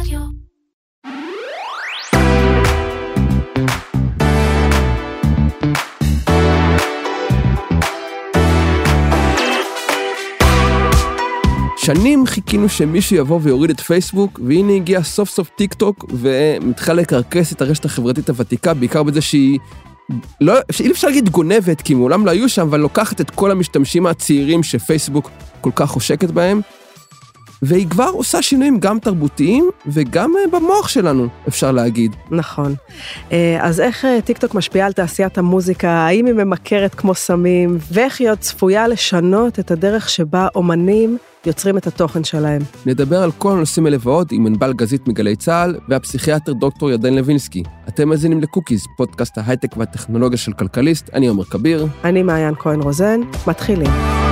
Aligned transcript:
רדיו. 0.00 0.20
שנים 11.76 12.26
חיכינו 12.26 12.68
שמישהו 12.68 13.16
יבוא 13.16 13.40
ויוריד 13.42 13.70
את 13.70 13.80
פייסבוק, 13.80 14.40
והנה 14.44 14.72
הגיע 14.72 15.02
סוף 15.02 15.30
סוף 15.30 15.48
טיק 15.56 15.74
טוק, 15.74 16.04
ומתחילה 16.10 16.96
לקרקס 16.96 17.52
את 17.52 17.62
הרשת 17.62 17.84
החברתית 17.84 18.28
הוותיקה, 18.28 18.74
בעיקר 18.74 19.02
בזה 19.02 19.20
שהיא... 19.20 19.58
לא, 20.40 20.54
שאי 20.72 20.90
אפשר 20.90 21.08
להגיד 21.08 21.28
גונבת, 21.28 21.80
כי 21.80 21.94
מעולם 21.94 22.26
לא 22.26 22.30
היו 22.30 22.48
שם, 22.48 22.62
אבל 22.62 22.80
לוקחת 22.80 23.20
את 23.20 23.30
כל 23.30 23.50
המשתמשים 23.50 24.06
הצעירים 24.06 24.62
שפייסבוק 24.62 25.30
כל 25.60 25.70
כך 25.74 25.90
חושקת 25.90 26.30
בהם, 26.30 26.60
והיא 27.62 27.86
כבר 27.88 28.10
עושה 28.12 28.42
שינויים 28.42 28.80
גם 28.80 28.98
תרבותיים 28.98 29.70
וגם 29.86 30.32
אה, 30.36 30.58
במוח 30.58 30.88
שלנו, 30.88 31.28
אפשר 31.48 31.72
להגיד. 31.72 32.16
נכון. 32.30 32.74
אה, 33.32 33.58
אז 33.60 33.80
איך 33.80 34.04
אה, 34.04 34.18
טיקטוק 34.24 34.54
משפיעה 34.54 34.86
על 34.86 34.92
תעשיית 34.92 35.38
המוזיקה? 35.38 35.90
האם 35.90 36.26
היא 36.26 36.34
ממכרת 36.34 36.94
כמו 36.94 37.14
סמים? 37.14 37.78
ואיך 37.92 38.20
היא 38.20 38.30
עוד 38.30 38.38
צפויה 38.38 38.88
לשנות 38.88 39.58
את 39.58 39.70
הדרך 39.70 40.08
שבה 40.08 40.48
אומנים 40.54 41.18
יוצרים 41.46 41.78
את 41.78 41.86
התוכן 41.86 42.24
שלהם? 42.24 42.62
נדבר 42.86 43.22
על 43.22 43.32
כל 43.38 43.52
הנושאים 43.52 43.86
האלה 43.86 43.96
ועוד 44.00 44.28
עם 44.32 44.46
ענבל 44.46 44.72
גזית 44.72 45.08
מגלי 45.08 45.36
צה"ל 45.36 45.76
והפסיכיאטר 45.88 46.52
דוקטור 46.52 46.90
ירדן 46.90 47.14
לוינסקי. 47.14 47.62
אתם 47.88 48.08
מאזינים 48.08 48.40
לקוקיז, 48.40 48.84
פודקאסט 48.96 49.38
ההייטק 49.38 49.76
והטכנולוגיה 49.76 50.38
של 50.38 50.52
כלכליסט, 50.52 51.10
אני 51.14 51.26
עומר 51.26 51.44
כביר. 51.44 51.86
אני 52.04 52.22
מעיין 52.22 52.54
כהן 52.58 52.80
רוזן, 52.80 53.20
מתחילים. 53.46 54.25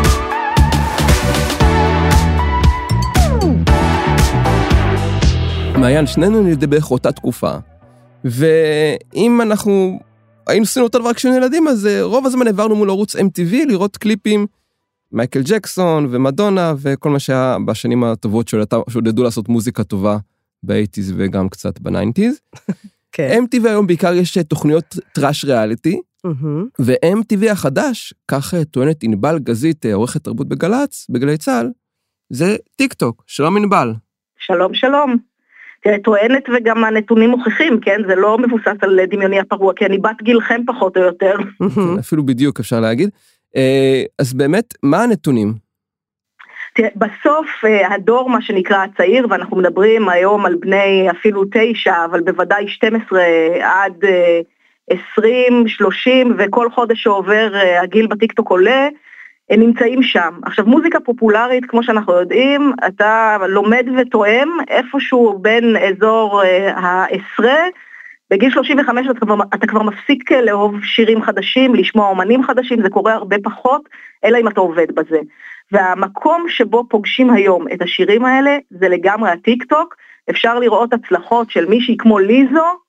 מעיין, 5.84 6.06
שנינו 6.06 6.42
נדבר 6.42 6.66
בערך 6.66 6.90
אותה 6.90 7.12
תקופה. 7.12 7.56
ואם 8.24 9.40
אנחנו 9.42 10.00
היינו 10.46 10.62
עושים 10.62 10.82
אותו 10.82 10.98
דבר 10.98 11.14
כשהיינו 11.14 11.38
ילדים, 11.38 11.68
אז 11.68 11.86
אה, 11.86 12.02
רוב 12.02 12.26
הזמן 12.26 12.46
העברנו 12.46 12.76
מול 12.76 12.90
ערוץ 12.90 13.16
MTV 13.16 13.66
לראות 13.68 13.96
קליפים, 13.96 14.46
מייקל 15.12 15.40
ג'קסון 15.44 16.06
ומדונה 16.10 16.74
וכל 16.78 17.10
מה 17.10 17.18
שהיה 17.18 17.56
בשנים 17.66 18.04
הטובות 18.04 18.48
שעוד 18.48 19.06
ידעו 19.06 19.24
לעשות 19.24 19.48
מוזיקה 19.48 19.84
טובה 19.84 20.16
באייטיז 20.62 21.14
וגם 21.16 21.48
קצת 21.48 21.78
בניינטיז. 21.80 22.40
כן. 23.12 23.44
MTV 23.44 23.68
היום 23.68 23.86
בעיקר 23.86 24.14
יש 24.14 24.38
אה, 24.38 24.44
תוכניות 24.44 24.96
טראש 25.12 25.44
ריאליטי. 25.44 26.00
ו-MTV 26.80 27.50
החדש, 27.50 28.14
כך 28.28 28.54
אה, 28.54 28.64
טוענת 28.64 29.02
ענבל 29.02 29.38
גזית, 29.38 29.86
עורכת 29.86 30.24
תרבות 30.24 30.48
בגל"צ, 30.48 31.06
בגלי 31.10 31.36
צה"ל, 31.36 31.70
זה 32.30 32.56
טיק 32.76 32.92
טוק. 32.92 33.24
שלום 33.26 33.56
ענבל. 33.56 33.92
שלום 34.38 34.74
שלום. 34.74 35.33
טוענת 36.04 36.48
וגם 36.54 36.84
הנתונים 36.84 37.30
מוכיחים, 37.30 37.80
כן? 37.80 38.00
זה 38.08 38.14
לא 38.14 38.38
מבוסס 38.38 38.76
על 38.82 39.00
דמיוני 39.06 39.40
הפרוע, 39.40 39.72
כי 39.76 39.86
אני 39.86 39.98
בת 39.98 40.22
גילכם 40.22 40.60
פחות 40.66 40.96
או 40.96 41.02
יותר. 41.02 41.36
אפילו 42.00 42.26
בדיוק 42.26 42.60
אפשר 42.60 42.80
להגיד. 42.80 43.10
אה, 43.56 44.02
אז 44.18 44.34
באמת, 44.34 44.74
מה 44.82 45.02
הנתונים? 45.02 45.64
תראה, 46.74 46.88
בסוף 46.96 47.64
אה, 47.64 47.94
הדור, 47.94 48.30
מה 48.30 48.42
שנקרא 48.42 48.84
הצעיר, 48.84 49.26
ואנחנו 49.30 49.56
מדברים 49.56 50.08
היום 50.08 50.46
על 50.46 50.54
בני 50.54 51.10
אפילו 51.10 51.44
תשע, 51.52 52.04
אבל 52.04 52.20
בוודאי 52.20 52.68
12 52.68 53.22
עד 53.60 54.04
אה, 54.04 54.40
20, 54.90 55.68
30, 55.68 56.36
וכל 56.38 56.70
חודש 56.70 57.02
שעובר 57.02 57.54
אה, 57.54 57.82
הגיל 57.82 58.06
בטיקטוק 58.06 58.50
עולה, 58.50 58.88
הם 59.50 59.60
נמצאים 59.60 60.02
שם. 60.02 60.38
עכשיו 60.42 60.66
מוזיקה 60.66 61.00
פופולרית, 61.00 61.64
כמו 61.66 61.82
שאנחנו 61.82 62.12
יודעים, 62.12 62.72
אתה 62.86 63.36
לומד 63.48 63.86
ותואם 63.98 64.48
איפשהו 64.68 65.38
בין 65.38 65.76
אזור 65.76 66.42
אה, 66.44 66.72
העשרה, 66.76 67.58
בגיל 68.30 68.50
35 68.50 69.06
אתה 69.10 69.20
כבר, 69.20 69.34
אתה 69.54 69.66
כבר 69.66 69.82
מפסיק 69.82 70.32
אה, 70.32 70.42
לאהוב 70.42 70.84
שירים 70.84 71.22
חדשים, 71.22 71.74
לשמוע 71.74 72.08
אומנים 72.08 72.42
חדשים, 72.42 72.82
זה 72.82 72.90
קורה 72.90 73.14
הרבה 73.14 73.36
פחות, 73.44 73.82
אלא 74.24 74.38
אם 74.38 74.48
אתה 74.48 74.60
עובד 74.60 74.94
בזה. 74.94 75.18
והמקום 75.72 76.44
שבו 76.48 76.84
פוגשים 76.88 77.30
היום 77.30 77.66
את 77.74 77.82
השירים 77.82 78.24
האלה 78.24 78.58
זה 78.70 78.88
לגמרי 78.88 79.30
הטיק 79.30 79.64
טוק, 79.64 79.94
אפשר 80.30 80.58
לראות 80.58 80.92
הצלחות 80.92 81.50
של 81.50 81.66
מישהי 81.66 81.96
כמו 81.96 82.18
ליזו 82.18 82.83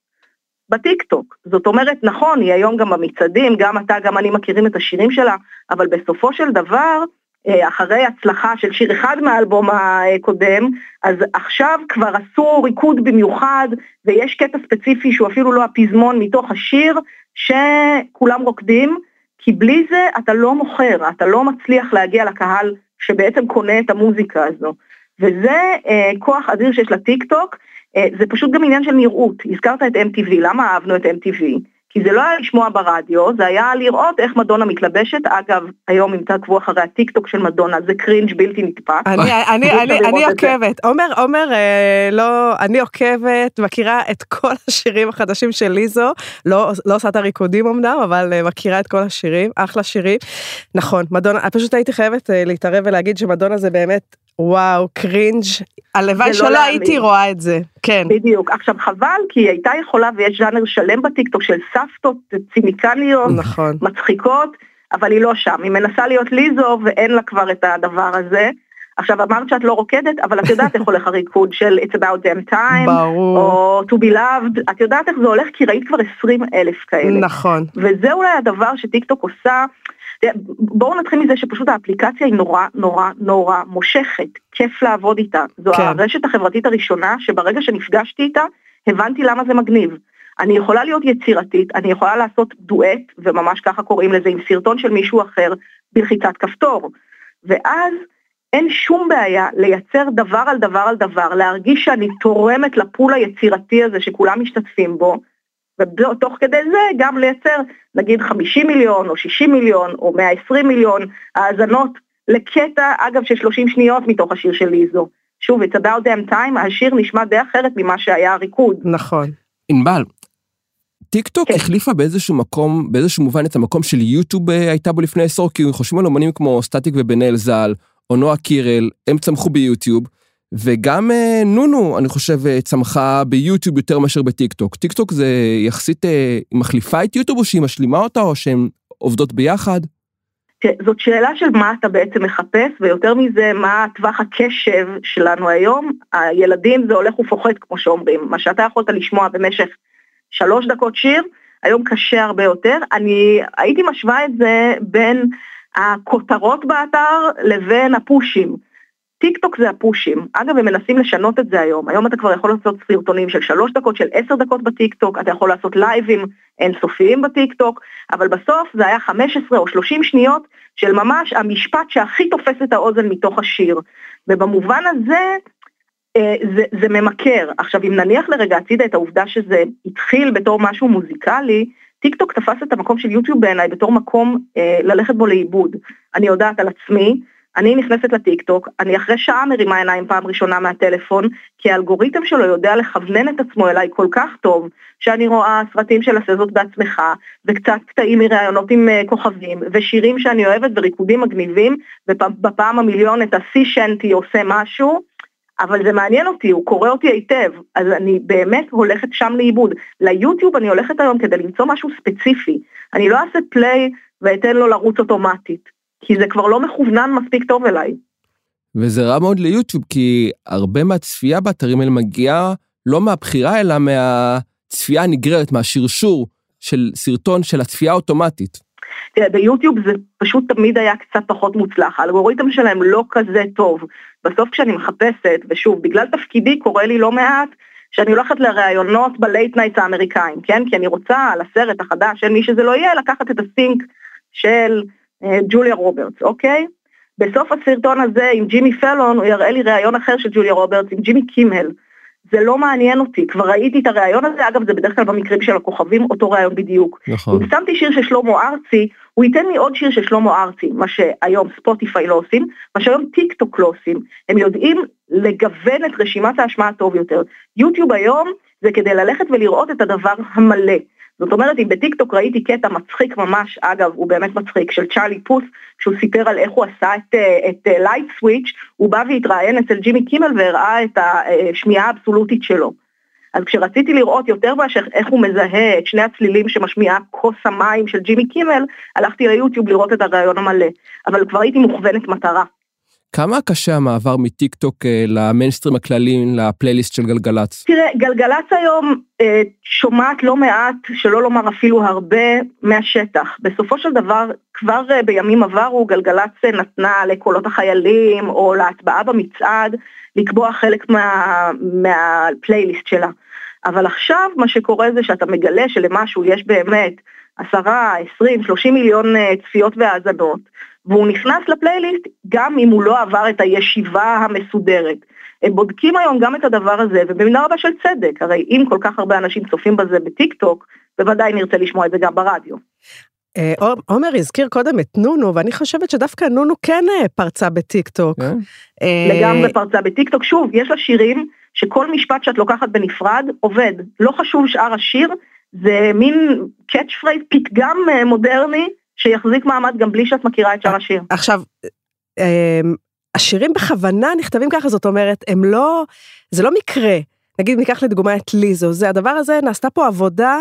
בטיק 0.70 1.04
טוק. 1.04 1.38
זאת 1.46 1.68
אומרת, 1.68 1.98
נכון, 2.04 2.42
היא 2.42 2.54
היום 2.54 2.78
גם 2.78 2.90
במצעדים, 2.90 3.56
גם 3.58 3.78
אתה, 3.78 4.00
גם 4.00 4.18
אני 4.18 4.30
מכירים 4.30 4.68
את 4.68 4.76
השירים 4.76 5.12
שלה, 5.12 5.36
אבל 5.72 5.88
בסופו 5.88 6.34
של 6.34 6.52
דבר, 6.52 7.04
אה, 7.48 7.68
אחרי 7.68 8.06
הצלחה 8.06 8.54
של 8.58 8.72
שיר 8.72 8.92
אחד 8.92 9.18
מהאלבום 9.22 9.70
הקודם, 9.70 10.70
אז 11.04 11.16
עכשיו 11.34 11.80
כבר 11.90 12.12
עשו 12.16 12.64
ריקוד 12.64 13.04
במיוחד, 13.04 13.68
ויש 14.06 14.36
קטע 14.36 14.58
ספציפי 14.66 15.12
שהוא 15.12 15.28
אפילו 15.28 15.52
לא 15.52 15.64
הפזמון 15.64 16.20
מתוך 16.20 16.52
השיר, 16.52 17.00
שכולם 17.36 18.42
רוקדים, 18.42 18.98
כי 19.38 19.52
בלי 19.52 19.86
זה 19.90 20.08
אתה 20.18 20.34
לא 20.34 20.56
מוכר, 20.56 21.10
אתה 21.10 21.26
לא 21.26 21.44
מצליח 21.44 21.94
להגיע 21.94 22.26
לקהל 22.26 22.76
שבעצם 23.00 23.48
קונה 23.48 23.80
את 23.80 23.90
המוזיקה 23.90 24.46
הזו. 24.46 24.74
וזה 25.20 25.76
אה, 25.88 26.12
כוח 26.20 26.50
אדיר 26.50 26.72
שיש 26.72 26.92
לטיק 26.92 27.24
טוק, 27.24 27.56
אה, 27.56 27.60
זה 28.20 28.26
פשוט 28.30 28.52
גם 28.52 28.64
עניין 28.64 28.84
של 28.84 28.92
נראות. 28.92 29.36
הזכרת 29.52 29.84
את 29.84 29.96
MTV, 29.96 30.30
למה 30.40 30.68
אהבנו 30.68 30.96
את 30.96 31.06
MTV? 31.06 31.44
כי 31.96 32.04
זה 32.04 32.12
לא 32.12 32.22
היה 32.22 32.40
לשמוע 32.40 32.70
ברדיו, 32.70 33.38
זה 33.38 33.46
היה 33.46 33.76
לראות 33.76 34.20
איך 34.20 34.36
מדונה 34.36 34.66
מתלבשת. 34.66 35.22
אגב, 35.26 35.64
היום 35.88 36.14
אם 36.14 36.22
תעקבו 36.22 36.58
אחרי 36.58 36.82
הטיק 36.82 37.12
טוק 37.12 37.28
של 37.28 37.38
מדונה, 37.38 37.78
זה 37.88 37.94
קרינג' 37.94 38.38
בלתי 38.38 38.64
נתפס. 38.64 38.94
אני. 39.06 40.26
עוקבת, 40.26 40.86
עומר, 40.86 41.08
עומר, 41.18 41.52
אה, 41.52 42.10
לא, 42.12 42.54
אני 42.60 42.80
עוקבת, 42.80 43.60
מכירה 43.60 44.02
את 44.12 44.24
כל 44.24 44.52
השירים 44.68 45.10
החדשים 45.10 45.52
של 45.52 45.72
ליזו, 45.72 46.12
לא, 46.46 46.72
לא 46.86 46.96
עושה 46.96 47.10
את 47.10 47.16
הריקודים 47.16 47.68
אמנם, 47.68 47.98
אבל 48.04 48.34
אה, 48.34 48.44
מכירה 48.44 48.80
את 48.80 48.88
כל 48.88 49.00
השירים, 49.00 49.52
אחלה 49.56 49.84
שירים. 49.84 50.18
נכון, 50.76 51.06
מדונה, 51.12 51.50
פשוט 51.50 51.74
הייתי 51.74 51.94
חייבת 51.94 52.30
אה, 52.30 52.44
להתערב 52.46 52.84
ולהגיד 52.86 53.18
שמדונה 53.18 53.58
זה 53.58 53.70
באמת, 53.70 54.16
וואו, 54.40 54.88
קרינג', 54.94 55.44
הלוואי 55.96 56.28
לא 56.28 56.34
שלא 56.34 56.60
הייתי 56.64 56.86
להאמין. 56.86 57.02
רואה 57.02 57.32
את 57.32 57.42
זה, 57.42 57.60
כן. 57.84 58.08
בדיוק. 58.10 58.52
עכשיו 58.52 58.76
חבל, 58.80 59.22
כי 59.30 59.40
היא 59.40 59.50
הייתה 59.50 59.72
יכולה, 59.82 60.10
ויש 60.18 60.38
ז'אנר 60.38 60.66
שלם 60.66 61.02
בטיקטוק 61.02 61.44
של 61.44 61.58
סבתות 61.74 62.18
ציניקניות, 62.54 63.32
נכון. 63.36 63.78
מצחיקות, 63.82 64.58
אבל 64.94 65.12
היא 65.12 65.22
לא 65.22 65.36
שם. 65.36 65.64
היא 65.64 65.72
מנסה 65.72 66.08
להיות 66.08 66.32
ליזו 66.32 66.80
ואין 66.84 67.12
לה 67.12 67.22
כבר 67.22 67.52
את 67.52 67.64
הדבר 67.64 68.12
הזה. 68.14 68.50
עכשיו 68.98 69.24
אמרת 69.24 69.50
שאת 69.50 69.64
לא 69.64 69.74
רוקדת, 69.74 70.20
אבל 70.24 70.40
את 70.40 70.50
יודעת 70.50 70.76
איך 70.76 70.84
הולך 70.84 71.08
הריקוד 71.08 71.54
של 71.54 71.80
It's 71.82 71.96
about 71.98 72.26
damn 72.26 72.54
time, 72.54 72.86
ברור. 72.86 73.38
או 73.38 73.82
To 73.92 73.96
be 73.96 74.14
loved, 74.16 74.72
את 74.72 74.82
יודעת 74.82 75.08
איך 75.08 75.18
זה 75.22 75.28
הולך 75.28 75.48
כי 75.54 75.66
ראית 75.66 75.88
כבר 75.88 75.98
20 76.20 76.42
אלף 76.54 76.76
כאלה. 76.88 77.20
נכון. 77.20 77.66
וזה 77.76 78.12
אולי 78.12 78.30
הדבר 78.38 78.76
שטיקטוק 78.76 79.24
עושה, 79.24 79.66
בואו 80.60 81.00
נתחיל 81.00 81.20
מזה 81.20 81.38
שפשוט 81.38 81.70
האפליקציה 81.70 82.28
היא 82.28 82.34
נורא 82.34 82.68
נורא 82.76 83.10
נורא 83.18 83.64
מושכת, 83.68 84.30
כיף 84.52 84.84
לעבוד 84.84 85.18
איתה. 85.18 85.46
זו 85.58 85.74
כן. 85.74 85.84
הרשת 85.84 86.26
החברתית 86.26 86.66
הראשונה 86.66 87.16
שברגע 87.20 87.62
שנפגשתי 87.62 88.24
איתה, 88.24 88.44
הבנתי 88.88 89.24
למה 89.24 89.44
זה 89.48 89.54
מגניב. 89.54 89.98
אני 90.40 90.58
יכולה 90.58 90.84
להיות 90.84 91.06
יצירתית, 91.06 91.76
אני 91.76 91.92
יכולה 91.92 92.16
לעשות 92.16 92.54
דואט, 92.60 93.02
וממש 93.18 93.62
ככה 93.62 93.84
קוראים 93.84 94.12
לזה, 94.12 94.30
עם 94.30 94.40
סרטון 94.48 94.78
של 94.78 94.90
מישהו 94.90 95.22
אחר, 95.22 95.54
בלחיצת 95.94 96.38
כפתור. 96.40 96.92
ואז 97.44 97.94
אין 98.54 98.70
שום 98.70 99.08
בעיה 99.10 99.48
לייצר 99.58 100.04
דבר 100.16 100.44
על 100.48 100.58
דבר 100.58 100.80
על 100.80 100.96
דבר, 100.96 101.30
להרגיש 101.36 101.86
שאני 101.86 102.08
תורמת 102.22 102.78
לפול 102.78 103.14
היצירתי 103.14 103.84
הזה 103.84 104.02
שכולם 104.02 104.42
משתתפים 104.42 104.98
בו, 104.98 105.18
ותוך 105.82 106.34
כדי 106.40 106.64
זה 106.72 106.80
גם 106.98 107.18
לייצר 107.18 107.58
נגיד 107.96 108.22
50 108.22 108.68
מיליון 108.68 109.10
או 109.10 109.18
60 109.18 109.52
מיליון 109.52 109.92
או 110.00 110.14
120 110.16 110.68
מיליון 110.68 111.02
האזנות 111.36 111.92
לקטע, 112.28 112.94
אגב, 112.98 113.24
של 113.24 113.36
30 113.36 113.70
שניות 113.70 114.04
מתוך 114.08 114.32
השיר 114.32 114.54
של 114.54 114.70
ליזו. 114.70 115.08
שוב, 115.40 115.62
It's 115.62 115.76
about 115.76 116.06
damn 116.06 116.32
time, 116.32 116.60
השיר 116.60 116.96
נשמע 116.96 117.26
די 117.26 117.42
אחרת 117.42 117.72
ממה 117.76 117.98
שהיה 117.98 118.34
הריקוד. 118.34 118.80
נכון. 118.84 119.32
ענבל, 119.70 120.04
טיק 121.10 121.28
טוק 121.28 121.48
כן. 121.48 121.54
החליפה 121.56 121.94
באיזשהו 121.94 122.36
מקום, 122.36 122.92
באיזשהו 122.92 123.24
מובן 123.24 123.46
את 123.46 123.56
המקום 123.56 123.84
של 123.84 124.02
יוטיוב 124.02 124.50
אה, 124.50 124.70
הייתה 124.70 124.92
בו 124.92 125.02
לפני 125.02 125.24
עשור, 125.24 125.50
כי 125.54 125.64
חושבים 125.72 126.00
על 126.00 126.06
אומנים 126.06 126.32
כמו 126.32 126.64
סטטיק 126.64 126.94
ובן 126.98 127.22
אל 127.22 127.36
ז"ל, 127.36 127.74
או 128.10 128.16
נועה 128.16 128.38
קירל, 128.38 128.90
הם 129.08 129.18
צמחו 129.18 129.50
ביוטיוב, 129.50 130.04
וגם 130.54 131.12
אה, 131.12 131.42
נונו, 131.46 131.98
אני 131.98 132.08
חושב, 132.08 132.48
אה, 132.48 132.62
צמחה 132.62 133.24
ביוטיוב 133.28 133.78
יותר 133.78 134.00
מאשר 134.00 134.22
בטיק 134.22 134.54
טוק. 134.54 134.76
טיק 134.76 134.94
טוק 134.94 135.12
זה 135.12 135.28
יחסית, 135.68 136.06
אה, 136.06 136.40
מחליפה 136.54 137.04
את 137.04 137.16
יוטיוב, 137.16 137.38
או 137.38 137.46
שהיא 137.46 137.62
משלימה 137.62 137.98
אותה, 137.98 138.22
או 138.22 138.36
שהן 138.36 138.70
עובדות 138.98 139.34
ביחד? 139.34 139.80
תראה, 140.62 140.74
זאת 140.86 141.00
שאלה 141.00 141.30
של 141.36 141.50
מה 141.50 141.74
אתה 141.80 141.90
בעצם 141.90 142.24
מחפש, 142.24 142.72
ויותר 142.82 143.14
מזה, 143.14 143.54
מה 143.54 143.86
טווח 143.96 144.20
הקשב 144.20 144.88
שלנו 145.04 145.50
היום. 145.50 145.92
הילדים 146.14 146.86
זה 146.88 146.94
הולך 146.94 147.20
ופוחת, 147.20 147.58
כמו 147.60 147.78
שאומרים. 147.78 148.22
מה 148.30 148.40
שאתה 148.40 148.64
יכולת 148.64 148.90
לשמוע 148.90 149.28
במשך 149.28 149.68
שלוש 150.32 150.66
דקות 150.68 150.96
שיר, 150.96 151.24
היום 151.64 151.84
קשה 151.84 152.24
הרבה 152.24 152.44
יותר. 152.44 152.78
אני 152.92 153.42
הייתי 153.58 153.82
משווה 153.92 154.26
את 154.26 154.32
זה 154.38 154.74
בין 154.82 155.30
הכותרות 155.76 156.66
באתר 156.66 157.30
לבין 157.44 157.96
הפושים. 157.96 158.56
טיק 159.18 159.38
טוק 159.38 159.58
זה 159.60 159.70
הפושים. 159.70 160.28
אגב, 160.34 160.58
הם 160.58 160.66
מנסים 160.66 160.98
לשנות 160.98 161.40
את 161.40 161.50
זה 161.50 161.62
היום. 161.62 161.90
היום 161.90 162.08
אתה 162.08 162.18
כבר 162.18 162.34
יכול 162.34 162.50
לעשות 162.50 162.76
סרטונים 162.88 163.30
של 163.30 163.42
שלוש 163.42 163.72
דקות, 163.72 163.96
של 163.96 164.08
עשר 164.14 164.36
דקות 164.36 164.64
בטיק 164.64 164.94
טוק, 164.94 165.20
אתה 165.20 165.32
יכול 165.32 165.50
לעשות 165.50 165.76
לייבים 165.76 166.26
אינסופיים 166.60 167.22
בטיק 167.22 167.54
טוק, 167.54 167.82
אבל 168.12 168.28
בסוף 168.28 168.68
זה 168.74 168.88
היה 168.88 169.00
15 169.00 169.60
או 169.60 169.68
30 169.68 170.04
שניות 170.04 170.48
של 170.76 170.92
ממש 170.92 171.34
המשפט 171.34 171.90
שהכי 171.90 172.30
תופס 172.30 172.62
את 172.64 172.74
האוזן 172.74 173.10
מתוך 173.10 173.40
השיר. 173.40 173.80
ובמובן 174.28 174.84
הזה, 174.88 175.38
אה, 176.18 176.36
זה, 176.56 176.64
זה 176.82 176.90
ממכר. 176.90 177.50
עכשיו, 177.58 177.84
אם 177.84 177.96
נניח 177.96 178.30
לרגע 178.30 178.58
הצידה 178.58 178.86
את 178.86 178.94
העובדה 178.94 179.28
שזה 179.28 179.64
התחיל 179.86 180.32
בתור 180.32 180.60
משהו 180.60 180.88
מוזיקלי, 180.88 181.66
טיק 182.00 182.16
טוק 182.16 182.34
תפס 182.34 182.64
את 182.64 182.74
המקום 182.74 182.98
של 182.98 183.12
יוטיוב 183.12 183.42
בעיניי 183.42 183.68
בתור 183.68 183.92
מקום 183.92 184.40
אה, 184.58 184.80
ללכת 184.84 185.16
בו 185.16 185.28
לאיבוד. 185.28 185.76
אני 186.16 186.28
יודעת 186.28 186.60
על 186.60 186.68
עצמי, 186.68 187.22
אני 187.58 187.76
נכנסת 187.76 188.14
לטיק 188.14 188.42
טוק, 188.42 188.70
אני 188.80 188.98
אחרי 188.98 189.18
שעה 189.18 189.46
מרימה 189.46 189.78
עיניים 189.78 190.08
פעם 190.08 190.28
ראשונה 190.28 190.60
מהטלפון, 190.60 191.28
כי 191.58 191.72
האלגוריתם 191.72 192.26
שלו 192.26 192.46
יודע 192.46 192.76
לכוונן 192.76 193.30
את 193.30 193.40
עצמו 193.40 193.70
אליי 193.70 193.88
כל 193.92 194.08
כך 194.12 194.30
טוב, 194.42 194.70
שאני 195.00 195.28
רואה 195.28 195.62
סרטים 195.74 196.02
של 196.02 196.18
עשה 196.18 196.36
זאת 196.36 196.52
בעצמך, 196.52 197.02
וקצת 197.46 197.80
קטעים 197.88 198.20
מראיונות 198.20 198.72
עם 198.72 198.90
uh, 198.90 199.10
כוכבים, 199.10 199.60
ושירים 199.74 200.20
שאני 200.20 200.46
אוהבת 200.46 200.72
וריקודים 200.76 201.22
מגניבים, 201.22 201.78
ובפעם 202.08 202.80
המיליון 202.80 203.22
את 203.22 203.34
השיא 203.34 203.66
שנטי 203.66 204.12
עושה 204.12 204.42
משהו, 204.46 205.02
אבל 205.60 205.84
זה 205.84 205.94
מעניין 205.94 206.28
אותי, 206.28 206.52
הוא 206.52 206.66
קורא 206.66 206.90
אותי 206.90 207.08
היטב, 207.08 207.52
אז 207.76 207.88
אני 207.88 208.20
באמת 208.20 208.68
הולכת 208.72 209.08
שם 209.12 209.34
לאיבוד. 209.38 209.74
ליוטיוב 210.02 210.56
אני 210.56 210.70
הולכת 210.70 211.00
היום 211.00 211.18
כדי 211.18 211.38
למצוא 211.38 211.66
משהו 211.66 211.90
ספציפי. 211.98 212.60
אני 212.94 213.10
לא 213.10 213.18
אעשה 213.18 213.40
פליי 213.50 213.92
ואתן 214.22 214.56
לו 214.56 214.68
לרוץ 214.68 215.00
אוטומטית. 215.00 215.75
כי 216.06 216.16
זה 216.16 216.26
כבר 216.30 216.48
לא 216.48 216.60
מכוונן 216.60 217.12
מספיק 217.22 217.44
טוב 217.44 217.66
אליי. 217.66 217.94
וזה 218.76 219.06
רע 219.06 219.20
מאוד 219.20 219.40
ליוטיוב, 219.40 219.84
כי 219.90 220.32
הרבה 220.46 220.84
מהצפייה 220.84 221.42
באתרים 221.42 221.80
האלה 221.80 221.92
מגיעה 221.92 222.54
לא 222.86 223.02
מהבחירה, 223.02 223.60
אלא 223.60 223.76
מהצפייה 223.78 225.04
הנגררת, 225.04 225.52
מהשרשור 225.52 226.28
של 226.60 226.92
סרטון 226.96 227.44
של 227.44 227.62
הצפייה 227.62 227.92
האוטומטית. 227.92 228.58
תראה, 229.16 229.30
ביוטיוב 229.30 229.76
זה 229.86 229.94
פשוט 230.18 230.44
תמיד 230.48 230.78
היה 230.78 230.94
קצת 230.96 231.24
פחות 231.28 231.56
מוצלח, 231.56 232.00
האלגוריתם 232.00 232.52
שלהם 232.52 232.84
לא 232.84 233.04
כזה 233.10 233.44
טוב. 233.56 233.82
בסוף 234.24 234.50
כשאני 234.50 234.74
מחפשת, 234.74 235.40
ושוב, 235.50 235.82
בגלל 235.82 236.08
תפקידי 236.12 236.60
קורה 236.60 236.86
לי 236.86 236.98
לא 236.98 237.12
מעט, 237.12 237.50
שאני 237.92 238.12
הולכת 238.12 238.40
לראיונות 238.40 239.20
ב 239.20 239.27
late 239.27 239.58
nights 239.58 239.80
האמריקאים, 239.80 240.42
כן? 240.42 240.64
כי 240.70 240.76
אני 240.76 240.88
רוצה 240.88 241.18
על 241.34 241.42
הסרט 241.42 241.82
החדש 241.82 242.20
של 242.20 242.30
מי 242.30 242.44
שזה 242.44 242.64
לא 242.64 242.76
יהיה, 242.76 242.96
לקחת 242.96 243.32
את 243.32 243.40
הסינק 243.40 243.84
של 244.32 244.84
ג'וליה 245.50 245.76
רוברטס, 245.76 246.22
אוקיי? 246.22 246.66
בסוף 247.18 247.52
הסרטון 247.52 248.00
הזה 248.00 248.30
עם 248.34 248.46
ג'ימי 248.46 248.74
פלון 248.74 249.18
הוא 249.18 249.26
יראה 249.26 249.52
לי 249.52 249.62
ראיון 249.62 249.96
אחר 249.96 250.18
של 250.18 250.30
ג'וליה 250.32 250.54
רוברטס 250.54 250.92
עם 250.92 251.00
ג'ימי 251.00 251.26
קימל. 251.26 251.68
זה 252.32 252.40
לא 252.42 252.58
מעניין 252.58 253.00
אותי, 253.00 253.28
כבר 253.28 253.50
ראיתי 253.50 253.80
את 253.80 253.88
הראיון 253.88 254.26
הזה, 254.26 254.48
אגב 254.48 254.68
זה 254.68 254.74
בדרך 254.74 254.96
כלל 254.96 255.04
במקרים 255.06 255.42
של 255.42 255.56
הכוכבים 255.56 256.08
אותו 256.10 256.32
ראיון 256.32 256.56
בדיוק. 256.56 257.00
נכון. 257.08 257.44
אם 257.44 257.50
שמתי 257.50 257.76
שיר 257.76 257.92
של 257.92 258.04
שלמה 258.04 258.50
ארצי, 258.50 258.88
הוא 259.14 259.26
ייתן 259.26 259.46
לי 259.46 259.58
עוד 259.58 259.76
שיר 259.76 259.92
של 259.92 260.04
שלמה 260.04 260.44
ארצי, 260.44 260.70
מה 260.74 260.86
שהיום 260.88 261.48
ספוטיפיי 261.60 262.08
לא 262.08 262.16
עושים, 262.16 262.48
מה 262.76 262.82
שהיום 262.82 263.06
טיק 263.14 263.34
טוק 263.34 263.60
לא 263.60 263.68
עושים. 263.68 264.00
הם 264.30 264.38
יודעים 264.38 264.78
לגוון 265.10 265.86
את 265.86 265.92
רשימת 266.00 266.40
ההשמעה 266.40 266.74
טוב 266.74 266.96
יותר. 266.96 267.22
יוטיוב 267.58 267.92
היום 267.92 268.32
זה 268.62 268.72
כדי 268.72 268.94
ללכת 268.94 269.26
ולראות 269.30 269.72
את 269.72 269.82
הדבר 269.82 270.14
המלא. 270.34 270.78
זאת 271.20 271.32
אומרת, 271.32 271.60
אם 271.60 271.70
בטיקטוק 271.70 272.14
ראיתי 272.14 272.44
קטע 272.44 272.70
מצחיק 272.70 273.18
ממש, 273.18 273.60
אגב, 273.62 273.92
הוא 273.96 274.08
באמת 274.08 274.36
מצחיק, 274.36 274.72
של 274.72 274.86
צ'ארלי 274.94 275.20
פוס, 275.20 275.44
כשהוא 275.78 275.94
סיפר 276.00 276.30
על 276.30 276.38
איך 276.38 276.52
הוא 276.52 276.66
עשה 276.66 276.96
את, 276.96 277.16
אה, 277.16 277.50
את 277.50 277.68
Light 277.68 278.06
אה, 278.10 278.16
Switch, 278.20 278.54
הוא 278.76 278.92
בא 278.92 279.04
והתראיין 279.10 279.58
אצל 279.58 279.76
ג'ימי 279.80 280.06
קימל 280.06 280.32
והראה 280.38 280.84
את 280.84 280.98
השמיעה 280.98 281.88
האבסולוטית 281.88 282.44
שלו. 282.44 282.74
אז 283.34 283.44
כשרציתי 283.44 283.94
לראות 283.94 284.28
יותר 284.28 284.56
מאשר 284.56 284.82
איך 284.94 285.08
הוא 285.08 285.22
מזהה 285.22 285.78
את 285.78 285.88
שני 285.88 286.02
הצלילים 286.02 286.50
שמשמיעה 286.50 286.98
כוס 287.12 287.36
המים 287.46 287.88
של 287.88 288.00
ג'ימי 288.00 288.28
קימל, 288.28 288.66
הלכתי 288.96 289.28
ליוטיוב 289.28 289.70
לראות 289.70 289.94
את 289.94 290.02
הרעיון 290.02 290.38
המלא. 290.38 290.66
אבל 291.08 291.26
כבר 291.30 291.42
הייתי 291.42 291.60
מוכוונת 291.60 292.08
מטרה. 292.08 292.44
כמה 293.16 293.38
קשה 293.42 293.76
המעבר 293.76 294.18
מטיק 294.18 294.56
טוק 294.56 294.76
אה, 294.86 295.06
למיינסטרים 295.08 295.76
הכללי, 295.76 296.26
לפלייליסט 296.36 296.94
של 296.94 297.04
גלגלצ? 297.04 297.64
תראה, 297.64 297.88
גלגלצ 297.98 298.46
היום 298.52 299.02
אה, 299.22 299.42
שומעת 299.64 300.24
לא 300.24 300.36
מעט, 300.36 300.76
שלא 300.94 301.24
לומר 301.24 301.50
אפילו 301.50 301.84
הרבה, 301.84 302.40
מהשטח. 302.62 303.38
בסופו 303.40 303.78
של 303.78 303.94
דבר, 303.94 304.32
כבר 304.54 304.82
אה, 304.92 305.04
בימים 305.04 305.44
עברו 305.44 305.86
גלגלצ 305.86 306.32
נתנה 306.54 307.06
לקולות 307.08 307.46
החיילים 307.46 308.30
או 308.30 308.56
להצבעה 308.56 309.04
במצעד 309.04 309.76
לקבוע 310.16 310.52
חלק 310.52 310.90
מה, 310.90 311.52
מהפלייליסט 311.82 312.88
שלה. 312.88 313.10
אבל 313.66 313.86
עכשיו 313.86 314.30
מה 314.38 314.48
שקורה 314.48 314.88
זה 314.96 315.04
שאתה 315.04 315.26
מגלה 315.26 315.70
שלמשהו 315.70 316.26
יש 316.26 316.44
באמת 316.46 316.94
עשרה, 317.38 317.96
עשרים, 317.98 318.44
שלושים 318.44 318.74
מיליון 318.74 319.06
צפיות 319.44 319.74
והאזנות. 319.78 320.40
והוא 320.86 321.08
נכנס 321.08 321.44
לפלייליסט 321.48 322.08
גם 322.30 322.58
אם 322.60 322.70
הוא 322.70 322.84
לא 322.84 323.02
עבר 323.02 323.30
את 323.30 323.42
הישיבה 323.42 324.16
המסודרת. 324.16 324.98
הם 325.44 325.56
בודקים 325.56 325.96
היום 325.96 326.20
גם 326.20 326.36
את 326.36 326.46
הדבר 326.46 326.82
הזה, 326.82 327.04
ובמידה 327.08 327.46
רבה 327.46 327.58
של 327.58 327.70
צדק, 327.84 328.22
הרי 328.22 328.46
אם 328.50 328.64
כל 328.70 328.78
כך 328.82 329.00
הרבה 329.00 329.18
אנשים 329.18 329.44
צופים 329.52 329.78
בזה 329.78 330.00
בטיק 330.00 330.34
טוק, 330.34 330.68
בוודאי 330.98 331.34
נרצה 331.34 331.58
לשמוע 331.58 331.86
את 331.86 331.92
זה 331.92 331.98
גם 331.98 332.16
ברדיו. 332.16 332.56
אה, 333.38 333.54
עומר 333.86 334.10
הזכיר 334.16 334.48
קודם 334.48 334.80
את 334.80 334.98
נונו, 334.98 335.36
ואני 335.36 335.52
חושבת 335.52 335.90
שדווקא 335.90 336.26
נונו 336.26 336.54
כן 336.62 336.84
אה, 336.90 337.08
פרצה 337.16 337.50
בטיק 337.50 337.90
טוק. 337.90 338.20
כן. 338.20 338.38
אה, 338.82 339.08
לגמרי 339.10 339.54
פרצה 339.54 339.82
בטיק 339.82 340.10
טוק. 340.10 340.24
שוב, 340.24 340.50
יש 340.54 340.70
לה 340.70 340.78
שירים 340.78 341.28
שכל 341.54 341.92
משפט 341.92 342.24
שאת 342.24 342.38
לוקחת 342.38 342.70
בנפרד 342.70 343.26
עובד. 343.40 343.74
לא 344.00 344.12
חשוב 344.12 344.48
שאר 344.48 344.74
השיר, 344.74 345.10
זה 345.64 345.92
מין 345.96 346.42
catch 346.68 346.94
phrase, 347.02 347.22
פתגם 347.30 347.78
מודרני, 348.06 348.68
שיחזיק 348.98 349.46
מעמד 349.46 349.74
גם 349.78 349.92
בלי 349.92 350.06
שאת 350.06 350.26
מכירה 350.26 350.54
את 350.54 350.62
שאר 350.62 350.76
השיר. 350.76 351.02
עכשיו, 351.10 351.42
אמ, 352.20 352.76
השירים 353.16 353.54
בכוונה 353.54 354.08
נכתבים 354.18 354.50
ככה, 354.50 354.70
זאת 354.70 354.86
אומרת, 354.86 355.24
הם 355.28 355.44
לא, 355.44 355.84
זה 356.32 356.44
לא 356.44 356.52
מקרה. 356.54 356.98
נגיד 357.40 357.60
ניקח 357.60 357.84
לדוגמה 357.84 358.16
את 358.16 358.34
ליזו, 358.34 358.74
זה 358.74 358.90
הדבר 358.90 359.10
הזה, 359.10 359.40
נעשתה 359.44 359.70
פה 359.70 359.88
עבודה, 359.88 360.38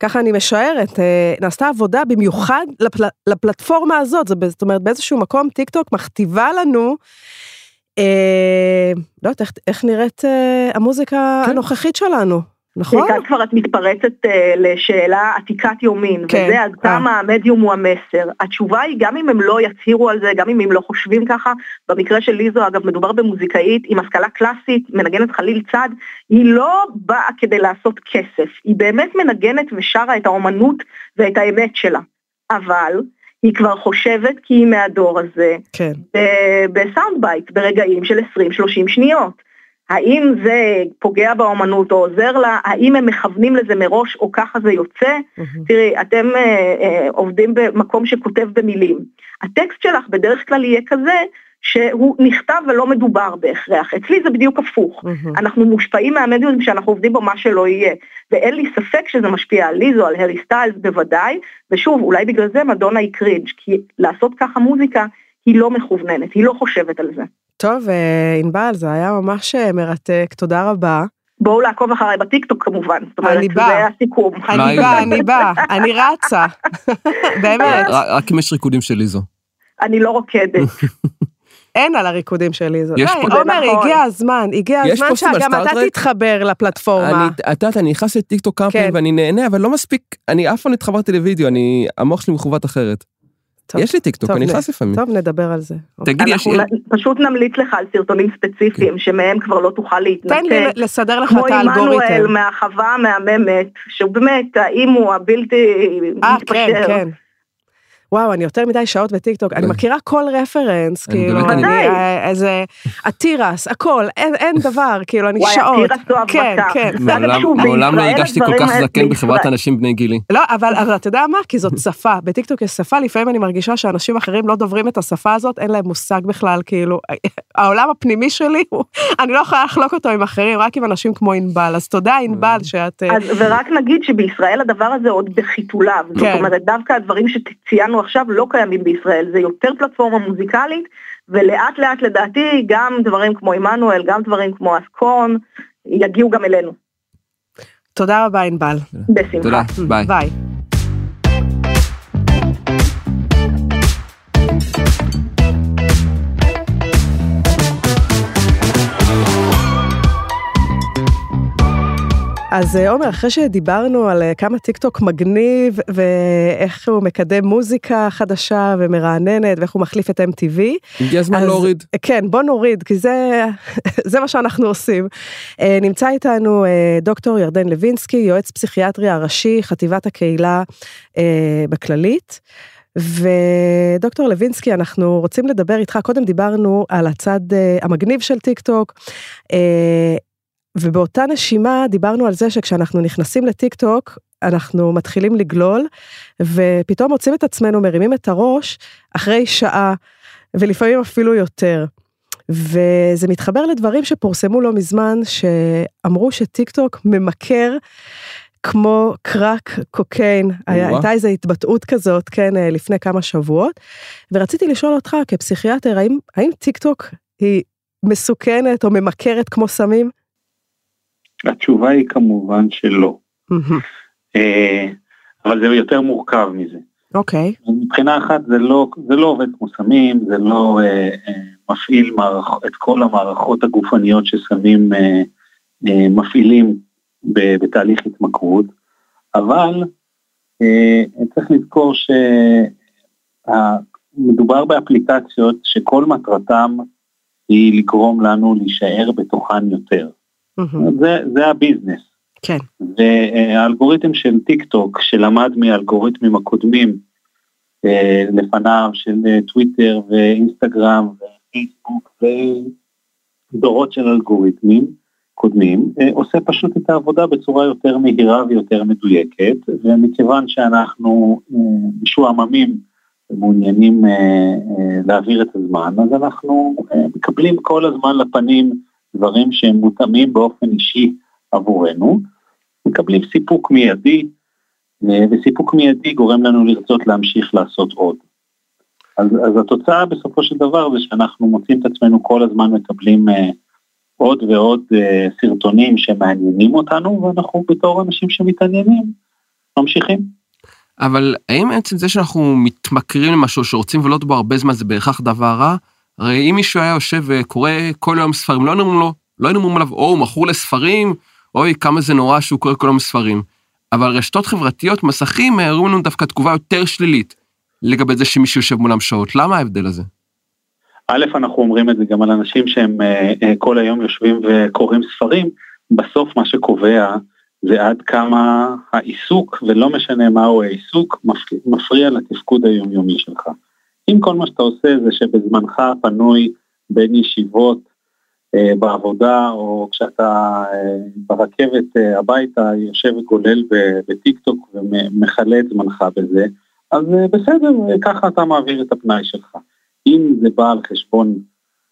ככה 0.00 0.20
אני 0.20 0.32
משערת, 0.32 0.98
אה, 0.98 1.34
נעשתה 1.40 1.68
עבודה 1.68 2.04
במיוחד 2.04 2.66
לפל, 2.80 3.04
לפלטפורמה 3.28 3.98
הזאת, 3.98 4.28
זאת 4.28 4.62
אומרת 4.62 4.82
באיזשהו 4.82 5.18
מקום 5.18 5.48
טיק 5.48 5.70
טוק 5.70 5.92
מכתיבה 5.92 6.52
לנו, 6.52 6.96
אה, 7.98 8.92
לא 9.22 9.28
יודעת 9.28 9.40
איך, 9.40 9.52
איך 9.66 9.84
נראית 9.84 10.24
אה, 10.24 10.70
המוזיקה 10.74 11.42
כן. 11.44 11.50
הנוכחית 11.50 11.96
שלנו. 11.96 12.55
נכון. 12.76 13.08
כאן 13.08 13.22
כבר 13.26 13.42
את 13.42 13.52
מתפרצת 13.52 14.26
uh, 14.26 14.28
לשאלה 14.56 15.32
עתיקת 15.36 15.82
יומין, 15.82 16.24
כן, 16.28 16.44
וזה 16.44 16.62
עד 16.62 16.72
אה. 16.76 16.82
כמה 16.82 17.18
המדיום 17.18 17.60
הוא 17.60 17.72
המסר. 17.72 18.28
התשובה 18.40 18.80
היא, 18.80 18.96
גם 18.98 19.16
אם 19.16 19.28
הם 19.28 19.40
לא 19.40 19.60
יצהירו 19.60 20.10
על 20.10 20.20
זה, 20.20 20.32
גם 20.36 20.48
אם 20.48 20.60
הם 20.60 20.72
לא 20.72 20.80
חושבים 20.80 21.24
ככה, 21.24 21.52
במקרה 21.88 22.20
של 22.20 22.32
ליזו, 22.32 22.66
אגב, 22.66 22.86
מדובר 22.86 23.12
במוזיקאית 23.12 23.82
עם 23.86 23.98
השכלה 23.98 24.28
קלאסית, 24.28 24.84
מנגנת 24.90 25.30
חליל 25.30 25.62
צד, 25.72 25.88
היא 26.28 26.44
לא 26.44 26.84
באה 26.94 27.28
כדי 27.38 27.58
לעשות 27.58 28.00
כסף, 28.12 28.48
היא 28.64 28.76
באמת 28.76 29.10
מנגנת 29.14 29.66
ושרה 29.76 30.16
את 30.16 30.26
האומנות 30.26 30.76
ואת 31.16 31.36
האמת 31.36 31.76
שלה. 31.76 32.00
אבל, 32.50 32.92
היא 33.42 33.54
כבר 33.54 33.76
חושבת 33.76 34.34
כי 34.42 34.54
היא 34.54 34.66
מהדור 34.66 35.18
הזה, 35.18 35.56
כן. 35.72 35.92
ב 36.72 36.80
sound 36.80 37.20
bite, 37.20 37.50
ברגעים 37.50 38.04
של 38.04 38.18
20-30 38.18 38.22
שניות. 38.86 39.46
האם 39.90 40.34
זה 40.44 40.82
פוגע 40.98 41.34
באומנות 41.34 41.92
או 41.92 41.96
עוזר 41.96 42.32
לה, 42.32 42.60
האם 42.64 42.96
הם 42.96 43.06
מכוונים 43.06 43.56
לזה 43.56 43.74
מראש 43.74 44.16
או 44.16 44.32
ככה 44.32 44.60
זה 44.60 44.72
יוצא? 44.72 45.18
Mm-hmm. 45.38 45.68
תראי, 45.68 46.00
אתם 46.00 46.26
אה, 46.34 46.74
אה, 46.80 47.08
עובדים 47.12 47.54
במקום 47.54 48.06
שכותב 48.06 48.48
במילים. 48.52 48.98
הטקסט 49.42 49.82
שלך 49.82 50.08
בדרך 50.08 50.48
כלל 50.48 50.64
יהיה 50.64 50.80
כזה 50.86 51.22
שהוא 51.62 52.16
נכתב 52.18 52.62
ולא 52.68 52.86
מדובר 52.86 53.36
בהכרח. 53.36 53.94
אצלי 53.94 54.22
זה 54.24 54.30
בדיוק 54.30 54.58
הפוך. 54.58 55.04
Mm-hmm. 55.04 55.38
אנחנו 55.38 55.64
מושפעים 55.64 56.14
מהמדיום 56.14 56.62
שאנחנו 56.62 56.92
עובדים 56.92 57.12
בו 57.12 57.20
מה 57.20 57.36
שלא 57.36 57.68
יהיה. 57.68 57.94
ואין 58.30 58.54
לי 58.54 58.70
ספק 58.74 59.08
שזה 59.08 59.28
משפיע 59.28 59.66
על 59.66 59.76
ליזו, 59.76 60.06
על 60.06 60.16
הרי 60.16 60.38
סטיילס 60.44 60.74
בוודאי, 60.76 61.40
ושוב, 61.70 62.02
אולי 62.02 62.24
בגלל 62.24 62.48
זה 62.52 62.64
מדונה 62.64 63.00
היא 63.00 63.12
cringe, 63.12 63.48
כי 63.56 63.80
לעשות 63.98 64.32
ככה 64.40 64.60
מוזיקה 64.60 65.06
היא 65.46 65.58
לא 65.58 65.70
מכווננת, 65.70 66.32
היא 66.32 66.44
לא 66.44 66.52
חושבת 66.58 67.00
על 67.00 67.10
זה. 67.16 67.22
טוב, 67.56 67.88
אה, 67.88 68.40
ענבל, 68.40 68.70
זה 68.74 68.92
היה 68.92 69.12
ממש 69.12 69.54
אה, 69.54 69.72
מרתק, 69.72 70.34
תודה 70.36 70.70
רבה. 70.70 71.04
בואו 71.40 71.60
לעקוב 71.60 71.92
אחריי 71.92 72.16
בטיקטוק 72.16 72.64
כמובן, 72.64 73.02
זאת 73.08 73.18
אומרת, 73.18 73.44
זה 73.54 73.86
הסיכום. 73.86 74.34
אני 74.48 74.76
באה, 74.76 75.02
אני 75.02 75.22
באה, 75.22 75.52
אני 75.70 75.92
רצה, 75.92 76.46
באמת. 77.42 77.86
רק 77.88 78.32
אם 78.32 78.38
יש 78.38 78.52
ריקודים 78.52 78.80
של 78.80 78.94
ליזו. 78.94 79.22
אני 79.82 80.00
לא 80.00 80.10
רוקדת. 80.10 80.60
אין 81.74 81.96
על 81.96 82.06
הריקודים 82.06 82.52
של 82.52 82.68
ליזו. 82.68 82.94
די, 82.94 83.04
עומר, 83.22 83.42
נכון. 83.42 83.78
הגיע 83.78 84.00
הזמן, 84.02 84.50
הגיע 84.52 84.82
הזמן 84.82 85.16
שגם 85.16 85.54
אתה 85.54 85.70
תתחבר 85.86 86.44
לפלטפורמה. 86.44 87.28
את 87.52 87.62
יודעת, 87.62 87.76
אני 87.76 87.90
נכנס 87.90 88.16
לטיקטוק 88.16 88.58
כמה 88.58 88.70
פעמים 88.70 88.88
כן. 88.88 88.94
ואני 88.94 89.12
נהנה, 89.12 89.46
אבל 89.46 89.60
לא 89.60 89.70
מספיק, 89.70 90.02
אני 90.28 90.54
אף 90.54 90.62
פעם 90.62 90.72
התחברתי 90.72 91.12
לוידאו, 91.12 91.48
המוח 91.98 92.20
שלי 92.20 92.34
מחווט 92.34 92.64
אחרת. 92.64 93.04
טוב, 93.66 93.80
יש 93.80 93.94
לי 93.94 94.00
טיקטוק, 94.00 94.28
טוב, 94.28 94.36
אני 94.36 94.46
נכנס 94.46 94.68
לפעמים. 94.68 94.94
טוב, 94.94 95.10
נדבר 95.10 95.52
על 95.52 95.60
זה. 95.60 95.74
תגידי, 96.04 96.30
יש... 96.30 96.46
אנחנו 96.46 96.76
פשוט 96.88 97.20
נמליץ 97.20 97.52
לך 97.56 97.74
על 97.74 97.84
סרטונים 97.92 98.30
ספציפיים 98.36 98.98
שמהם 98.98 99.38
כבר 99.38 99.60
לא 99.60 99.70
תוכל 99.70 99.96
תן 99.96 100.02
לי 100.04 100.10
להתנתק. 100.10 100.72
לסדר 100.76 101.20
לך 101.20 101.28
כמו 101.28 101.46
את 101.46 101.52
עמנואל 101.52 101.78
האלגוריתם. 101.78 102.32
מהחווה 102.32 102.94
המהממת, 102.94 103.66
שהוא 103.88 104.10
באמת, 104.10 104.56
האמו 104.56 105.14
הבלתי 105.14 105.74
אה, 106.24 106.36
כן. 106.46 106.82
כן. 106.86 107.08
וואו, 108.12 108.32
אני 108.32 108.44
יותר 108.44 108.66
מדי 108.66 108.86
שעות 108.86 109.12
בטיקטוק, 109.12 109.52
אני 109.52 109.66
מכירה 109.66 109.96
כל 110.04 110.24
רפרנס, 110.32 111.06
כאילו, 111.06 111.50
אני, 111.50 111.64
אה, 111.64 112.28
איזה, 112.28 112.64
התירס, 113.04 113.68
הכל, 113.68 114.04
אין, 114.16 114.34
אין 114.34 114.54
דבר, 114.58 115.00
כאילו, 115.06 115.28
אני 115.28 115.38
וואי, 115.38 115.54
שעות. 115.54 115.90
התירס 115.90 116.00
זו 116.08 116.14
כן, 116.28 116.56
הבטה. 116.58 116.72
כן. 116.72 116.92
מעולם- 117.56 117.94
לא 117.96 118.02
הרגשתי 118.02 118.40
כל 118.40 118.58
כך 118.58 118.70
זקן 118.80 119.08
בחברת 119.08 119.46
אנשים 119.46 119.78
בני 119.78 119.92
גילי. 119.92 120.20
לא, 120.30 120.40
אבל, 120.48 120.72
אתה 120.96 121.08
יודע 121.08 121.24
מה? 121.30 121.38
כי 121.48 121.58
זאת 121.58 121.78
שפה, 121.78 122.14
בטיקטוק 122.24 122.62
יש 122.62 122.70
שפה, 122.70 123.00
לפעמים 123.00 123.28
אני 123.28 123.38
מרגישה 123.38 123.76
שאנשים 123.76 124.16
אחרים 124.16 124.48
לא 124.48 124.56
דוברים 124.56 124.88
את 124.88 124.98
השפה 124.98 125.34
הזאת, 125.34 125.58
אין 125.58 125.70
להם 125.70 125.84
מושג 125.84 126.20
בכלל, 126.24 126.60
כאילו, 126.66 127.00
העולם 127.58 127.90
הפנימי 127.90 128.30
שלי, 128.30 128.64
אני 129.20 129.32
לא 129.32 129.38
יכולה 129.38 129.64
לחלוק 129.64 129.94
אותו 129.94 130.08
עם 130.08 130.22
אחרים, 130.22 130.58
רק 130.58 130.76
עם 130.76 130.84
אנשים 130.84 131.14
כמו 131.14 131.32
ענבל, 131.32 131.72
אז 131.76 131.88
תודה 131.88 132.16
ענבל 132.22 132.58
שאת... 132.62 133.02
אה, 133.02 133.16
אז 133.16 133.22
ורק 133.38 133.66
נגיד 133.78 134.00
שבישראל 134.04 134.60
הדבר 134.60 134.84
הזה 134.84 135.10
עוד 135.10 135.30
בחיתוליו, 135.34 136.04
זאת 136.08 136.18
כן. 136.22 136.36
אומרת 136.38 136.62
דווקא 136.64 136.92
הדברים 136.92 137.26
שציינו 137.28 137.95
עכשיו 138.00 138.26
לא 138.28 138.46
קיימים 138.50 138.84
בישראל, 138.84 139.28
זה 139.32 139.38
יותר 139.38 139.68
פלטפורמה 139.78 140.18
מוזיקלית, 140.18 140.88
ולאט 141.28 141.78
לאט 141.78 142.02
לדעתי 142.02 142.64
גם 142.66 142.96
דברים 143.04 143.34
כמו 143.34 143.52
עמנואל, 143.52 144.02
גם 144.06 144.22
דברים 144.22 144.52
כמו 144.52 144.78
אסקון, 144.78 145.38
יגיעו 145.86 146.30
גם 146.30 146.44
אלינו, 146.44 146.72
תודה 147.96 148.26
רבה 148.26 148.42
ענבל. 148.42 148.76
בשמחה. 149.08 149.42
תודה, 149.42 149.62
ביי. 149.88 150.06
ביי. 150.06 150.45
אז 162.58 162.76
אה, 162.76 162.90
עומר, 162.90 163.08
אחרי 163.08 163.30
שדיברנו 163.30 164.08
על 164.08 164.22
אה, 164.22 164.34
כמה 164.34 164.58
טיק 164.58 164.76
טוק 164.78 165.00
מגניב 165.00 165.78
ואיך 165.88 166.88
הוא 166.88 167.02
מקדם 167.02 167.46
מוזיקה 167.46 168.08
חדשה 168.10 168.74
ומרעננת 168.78 169.58
ואיך 169.58 169.72
הוא 169.72 169.80
מחליף 169.80 170.10
את 170.10 170.20
MTV, 170.20 170.60
הגיע 171.00 171.20
הזמן 171.20 171.38
אז- 171.38 171.44
להוריד. 171.46 171.84
כן, 172.02 172.30
בוא 172.30 172.42
נוריד, 172.42 172.82
כי 172.82 172.96
זה, 172.96 173.44
זה 174.10 174.20
מה 174.20 174.28
שאנחנו 174.28 174.66
עושים. 174.66 175.08
אה, 175.60 175.78
נמצא 175.82 176.08
איתנו 176.08 176.64
אה, 176.64 176.98
דוקטור 177.02 177.38
ירדן 177.38 177.68
לוינסקי, 177.68 178.16
יועץ 178.16 178.50
פסיכיאטרי 178.50 179.08
הראשי, 179.08 179.62
חטיבת 179.62 180.06
הקהילה 180.06 180.62
אה, 181.18 181.64
בכללית. 181.68 182.40
ודוקטור 182.96 184.28
לוינסקי, 184.28 184.74
אנחנו 184.74 185.20
רוצים 185.20 185.46
לדבר 185.46 185.76
איתך, 185.76 185.98
קודם 186.02 186.24
דיברנו 186.24 186.86
על 186.88 187.06
הצד 187.06 187.40
אה, 187.52 187.78
המגניב 187.82 188.20
של 188.20 188.38
טיק 188.38 188.60
טוק, 188.60 188.94
אה, 189.52 190.16
ובאותה 190.80 191.24
נשימה 191.26 191.86
דיברנו 191.90 192.26
על 192.26 192.34
זה 192.34 192.50
שכשאנחנו 192.50 193.00
נכנסים 193.00 193.46
לטיק 193.46 193.74
טוק, 193.74 194.18
אנחנו 194.42 194.92
מתחילים 194.92 195.34
לגלול, 195.34 195.86
ופתאום 196.42 197.10
מוצאים 197.10 197.34
את 197.34 197.44
עצמנו 197.44 197.80
מרימים 197.80 198.12
את 198.12 198.28
הראש 198.28 198.78
אחרי 199.16 199.46
שעה, 199.46 199.94
ולפעמים 200.54 201.00
אפילו 201.00 201.34
יותר. 201.34 201.84
וזה 202.48 203.28
מתחבר 203.28 203.66
לדברים 203.66 204.04
שפורסמו 204.04 204.60
לא 204.60 204.72
מזמן, 204.72 205.18
שאמרו 205.24 206.32
שטיק 206.32 206.70
טוק 206.70 207.00
ממכר 207.04 207.76
כמו 208.62 209.14
crack 209.22 209.70
cocaine, 209.90 210.50
היה-. 210.66 210.88
הייתה 210.88 211.12
איזו 211.12 211.28
התבטאות 211.28 211.84
כזאת, 211.84 212.28
כן, 212.28 212.56
אה, 212.56 212.70
לפני 212.70 212.98
כמה 212.98 213.22
שבועות, 213.22 213.80
ורציתי 214.32 214.66
לשאול 214.66 214.94
אותך 214.94 215.16
כפסיכיאטר, 215.28 215.98
האם, 215.98 216.18
האם 216.36 216.50
טיק 216.58 216.78
טוק 216.78 217.06
היא 217.40 217.62
מסוכנת 218.02 218.84
או 218.84 218.90
ממכרת 218.90 219.48
כמו 219.48 219.68
סמים? 219.68 220.10
התשובה 221.44 221.88
היא 221.88 222.08
כמובן 222.08 222.70
שלא. 222.70 223.18
אה, 224.36 224.92
אבל 225.44 225.60
זה 225.60 225.66
יותר 225.66 226.00
מורכב 226.00 226.48
מזה. 226.54 226.78
אוקיי, 227.14 227.54
מבחינה 227.68 228.18
אחת 228.18 228.46
זה 228.46 228.58
לא, 228.58 228.88
זה 229.08 229.16
לא 229.16 229.26
עובד 229.26 229.46
כמו 229.58 229.68
סמים, 229.68 230.24
זה 230.28 230.38
לא 230.38 230.80
אה, 230.82 231.08
אה, 231.28 231.42
מפעיל 231.70 232.14
מערכ, 232.16 232.50
את 232.66 232.76
כל 232.76 233.02
המערכות 233.02 233.64
הגופניות 233.64 234.26
שסמים 234.26 234.92
אה, 234.92 235.22
אה, 235.88 236.08
מפעילים 236.08 236.76
ב, 237.32 237.56
בתהליך 237.56 238.06
התמכרות, 238.06 238.66
אבל 239.34 239.84
אה, 240.62 241.04
צריך 241.34 241.50
לזכור 241.50 241.92
שמדובר 244.14 244.64
באפליקציות 244.64 245.56
שכל 245.62 246.04
מטרתם 246.04 246.76
היא 247.48 247.78
לגרום 247.78 248.20
לנו 248.20 248.54
להישאר 248.54 249.10
בתוכן 249.16 249.70
יותר. 249.70 250.10
זה, 251.00 251.18
זה 251.34 251.46
הביזנס. 251.46 252.00
כן, 252.42 252.58
והאלגוריתם 252.98 254.14
של 254.14 254.40
טיק 254.46 254.64
טוק 254.64 255.00
שלמד 255.00 255.52
מהאלגוריתמים 255.56 256.36
הקודמים 256.36 256.98
אה, 257.84 258.24
לפניו 258.32 258.90
של 258.92 259.16
אה, 259.26 259.38
טוויטר 259.52 260.00
ואינסטגרם 260.08 261.08
ופייסבוק 261.08 262.22
ודורות 263.52 263.92
של 263.92 264.08
אלגוריתמים 264.08 264.86
קודמים 265.34 265.92
אה, 266.00 266.08
עושה 266.12 266.38
פשוט 266.40 266.76
את 266.76 266.90
העבודה 266.90 267.26
בצורה 267.26 267.64
יותר 267.64 267.98
מהירה 267.98 268.44
ויותר 268.48 268.84
מדויקת 268.84 269.56
ומכיוון 269.84 270.48
שאנחנו 270.48 271.40
משועממים 272.02 272.76
ומעוניינים 273.30 274.04
להעביר 275.06 275.42
את 275.42 275.56
הזמן 275.56 275.94
אז 275.98 276.22
אנחנו 276.22 276.76
מקבלים 277.16 277.56
כל 277.62 277.84
הזמן 277.84 278.16
לפנים 278.16 278.80
דברים 279.16 279.52
שהם 279.52 279.76
מותאמים 279.76 280.32
באופן 280.32 280.70
אישי 280.72 281.12
עבורנו, 281.52 282.20
מקבלים 282.86 283.22
סיפוק 283.32 283.70
מיידי, 283.70 284.26
אה, 285.08 285.24
וסיפוק 285.30 285.74
מיידי 285.74 286.12
גורם 286.12 286.42
לנו 286.42 286.64
לרצות 286.64 287.06
להמשיך 287.06 287.54
לעשות 287.54 287.92
עוד. 287.92 288.16
אז, 289.18 289.26
אז 289.26 289.56
התוצאה 289.60 290.06
בסופו 290.06 290.42
של 290.42 290.56
דבר 290.56 290.90
זה 290.90 290.98
שאנחנו 291.00 291.46
מוצאים 291.46 291.80
את 291.80 291.86
עצמנו 291.86 292.22
כל 292.22 292.42
הזמן 292.42 292.70
מקבלים 292.70 293.28
אה, 293.28 293.50
עוד 294.16 294.42
ועוד 294.42 294.80
אה, 294.94 295.26
סרטונים 295.40 295.98
שמעניינים 295.98 296.74
אותנו, 296.74 297.22
ואנחנו 297.22 297.64
בתור 297.68 298.02
אנשים 298.02 298.30
שמתעניינים, 298.30 299.04
ממשיכים. 299.78 300.18
אבל 301.00 301.34
האם 301.48 301.70
עצם 301.70 301.96
זה 301.96 302.08
שאנחנו 302.08 302.56
מתמכרים 302.56 303.32
למשהו 303.32 303.64
שרוצים 303.64 304.00
לבלות 304.00 304.24
בו 304.24 304.34
הרבה 304.34 304.56
זמן 304.56 304.72
זה 304.72 304.84
בהכרח 304.84 305.20
דבר 305.20 305.56
רע? 305.58 305.76
הרי 306.18 306.50
אם 306.50 306.54
מישהו 306.54 306.80
היה 306.80 306.94
יושב 306.94 307.24
וקורא 307.26 307.70
כל 307.98 308.18
היום 308.18 308.32
ספרים, 308.32 308.66
לא 308.66 308.70
היינו 308.70 308.82
אומרים 308.82 309.12
לא 309.38 309.50
אומרים 309.54 309.76
עליו, 309.76 309.92
או 309.92 310.08
הוא 310.08 310.18
מכור 310.18 310.46
לספרים, 310.46 311.14
אוי, 311.54 311.74
כמה 311.74 312.00
זה 312.00 312.14
נורא 312.14 312.40
שהוא 312.40 312.60
קורא 312.60 312.74
כל 312.74 312.86
היום 312.86 312.98
ספרים. 312.98 313.42
אבל 313.92 314.06
רשתות 314.16 314.46
חברתיות, 314.46 315.02
מסכים, 315.02 315.58
הראו 315.58 315.88
לנו 315.88 316.02
דווקא 316.02 316.24
תגובה 316.24 316.52
יותר 316.52 316.84
שלילית 316.84 317.34
לגבי 317.82 318.16
זה 318.16 318.24
שמישהו 318.24 318.58
יושב 318.58 318.76
מולם 318.76 319.00
שעות. 319.00 319.34
למה 319.34 319.56
ההבדל 319.56 319.86
הזה? 319.86 320.02
א', 321.08 321.24
אנחנו 321.34 321.62
אומרים 321.62 321.90
את 321.90 321.96
זה 321.96 322.04
גם 322.04 322.22
על 322.22 322.30
אנשים 322.30 322.66
שהם 322.66 323.00
אה, 323.00 323.32
אה, 323.42 323.52
כל 323.58 323.78
היום 323.78 324.02
יושבים 324.02 324.40
וקוראים 324.44 325.00
ספרים, 325.16 325.48
בסוף 325.90 326.36
מה 326.36 326.44
שקובע 326.44 327.16
זה 327.62 327.86
עד 327.86 328.02
כמה 328.02 328.74
העיסוק, 328.92 329.62
ולא 329.62 329.90
משנה 329.90 330.30
מהו 330.30 330.62
העיסוק, 330.62 331.20
מפ- 331.24 331.66
מפריע 331.66 332.10
לתפקוד 332.10 332.64
היומיומי 332.64 333.18
שלך. 333.18 333.42
אם 334.16 334.20
כל 334.20 334.34
מה 334.34 334.46
שאתה 334.46 334.62
עושה 334.62 334.88
זה 335.04 335.12
שבזמנך 335.12 335.80
הפנוי 335.80 336.52
בין 336.90 337.14
ישיבות 337.14 337.78
אה, 338.54 338.72
בעבודה, 338.78 339.50
או 339.50 339.88
כשאתה 339.92 340.64
אה, 340.72 340.96
ברכבת 341.16 341.96
אה, 341.96 342.18
הביתה 342.18 342.70
יושב 342.76 343.16
וגולל 343.16 343.62
ב- 343.70 344.00
בטיק 344.08 344.38
טוק 344.38 344.68
ומכלה 344.74 345.58
את 345.58 345.68
זמנך 345.68 346.04
בזה, 346.16 346.46
אז 346.92 347.04
אה, 347.14 347.28
בסדר, 347.28 347.72
אה, 347.90 347.94
ככה 348.04 348.28
אתה 348.28 348.44
מעביר 348.44 348.82
את 348.82 348.92
הפנאי 348.92 349.24
שלך. 349.24 349.56
אם 350.06 350.34
זה 350.40 350.48
בא 350.54 350.70
על 350.70 350.78
חשבון 350.90 351.38